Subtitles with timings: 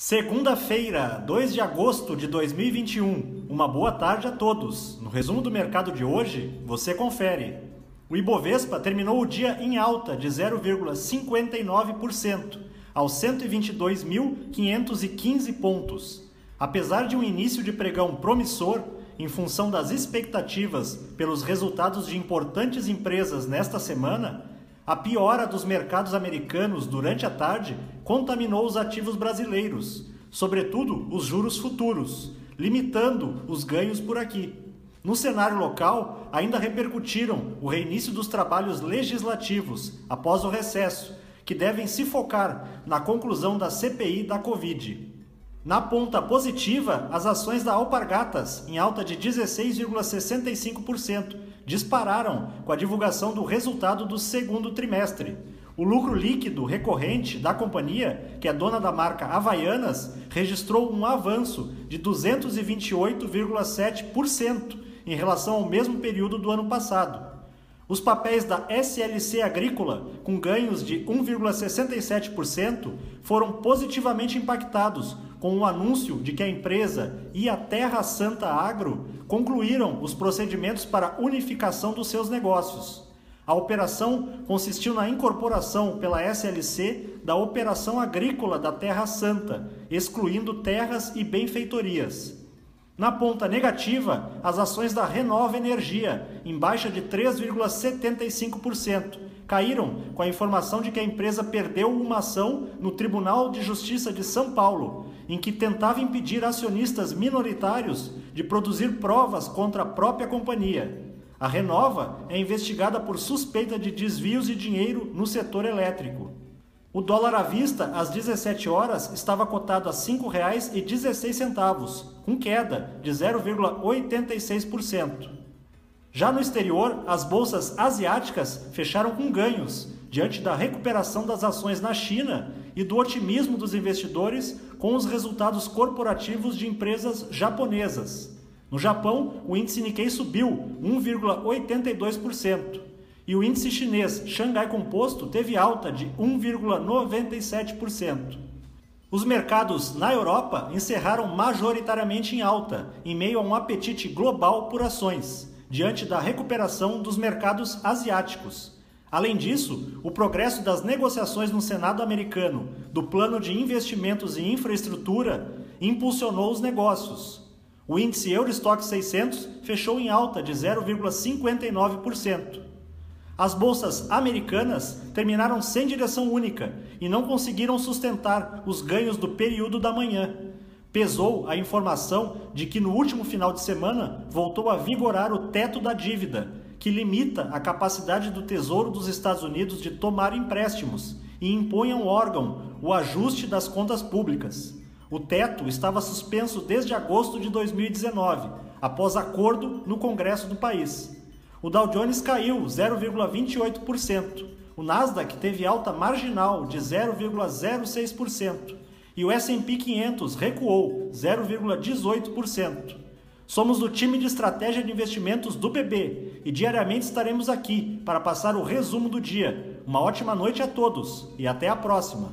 [0.00, 3.46] Segunda-feira, 2 de agosto de 2021.
[3.50, 4.96] Uma boa tarde a todos.
[5.02, 7.58] No resumo do mercado de hoje, você confere.
[8.08, 12.60] O Ibovespa terminou o dia em alta de 0,59%,
[12.94, 16.30] aos 122.515 pontos.
[16.60, 18.80] Apesar de um início de pregão promissor,
[19.18, 24.57] em função das expectativas pelos resultados de importantes empresas nesta semana,
[24.88, 31.58] a piora dos mercados americanos durante a tarde contaminou os ativos brasileiros, sobretudo os juros
[31.58, 34.54] futuros, limitando os ganhos por aqui.
[35.04, 41.86] No cenário local, ainda repercutiram o reinício dos trabalhos legislativos após o recesso, que devem
[41.86, 45.06] se focar na conclusão da CPI da Covid.
[45.62, 53.32] Na ponta positiva, as ações da Alpargatas, em alta de 16,65%, dispararam com a divulgação
[53.34, 55.36] do resultado do segundo trimestre.
[55.76, 61.70] O lucro líquido recorrente da companhia, que é dona da marca Havaianas, registrou um avanço
[61.86, 67.36] de 228,7% em relação ao mesmo período do ano passado.
[67.86, 76.16] Os papéis da SLC Agrícola, com ganhos de 1,67%, foram positivamente impactados com o anúncio
[76.16, 82.08] de que a empresa e a Terra Santa Agro concluíram os procedimentos para unificação dos
[82.08, 83.08] seus negócios.
[83.46, 91.16] A operação consistiu na incorporação pela SLC da operação agrícola da Terra Santa, excluindo terras
[91.16, 92.36] e benfeitorias.
[92.98, 100.28] Na ponta negativa, as ações da Renova Energia, em baixa de 3,75%, caíram com a
[100.28, 105.06] informação de que a empresa perdeu uma ação no Tribunal de Justiça de São Paulo,
[105.26, 111.16] em que tentava impedir acionistas minoritários de produzir provas contra a própria companhia.
[111.40, 116.30] A Renova é investigada por suspeita de desvios de dinheiro no setor elétrico.
[116.92, 123.10] O dólar à vista, às 17 horas, estava cotado a R$ 5,16, com queda de
[123.10, 125.47] 0,86%.
[126.18, 131.94] Já no exterior, as bolsas asiáticas fecharam com ganhos, diante da recuperação das ações na
[131.94, 138.36] China e do otimismo dos investidores com os resultados corporativos de empresas japonesas.
[138.68, 142.80] No Japão, o índice Nikkei subiu 1,82%
[143.24, 148.36] e o índice chinês Xangai Composto teve alta de 1,97%.
[149.08, 154.82] Os mercados na Europa encerraram majoritariamente em alta, em meio a um apetite global por
[154.82, 158.76] ações, diante da recuperação dos mercados asiáticos.
[159.10, 165.64] Além disso, o progresso das negociações no Senado americano do Plano de Investimentos em Infraestrutura
[165.80, 167.42] impulsionou os negócios.
[167.86, 172.60] O índice Eurostock 600 fechou em alta de 0,59%.
[173.38, 179.78] As bolsas americanas terminaram sem direção única e não conseguiram sustentar os ganhos do período
[179.78, 180.34] da manhã.
[180.90, 185.80] Pesou a informação de que no último final de semana voltou a vigorar o teto
[185.80, 191.52] da dívida, que limita a capacidade do Tesouro dos Estados Unidos de tomar empréstimos e
[191.52, 194.78] impõe ao órgão o ajuste das contas públicas.
[195.10, 198.48] O teto estava suspenso desde agosto de 2019,
[198.80, 201.14] após acordo no Congresso do país.
[201.60, 204.46] O Dow Jones caiu 0,28%.
[204.74, 208.87] O Nasdaq teve alta marginal de 0,06%
[209.18, 212.94] e o S&P 500 recuou 0,18%.
[213.48, 218.54] Somos do time de estratégia de investimentos do BB e diariamente estaremos aqui para passar
[218.54, 219.82] o resumo do dia.
[219.84, 222.30] Uma ótima noite a todos e até a próxima.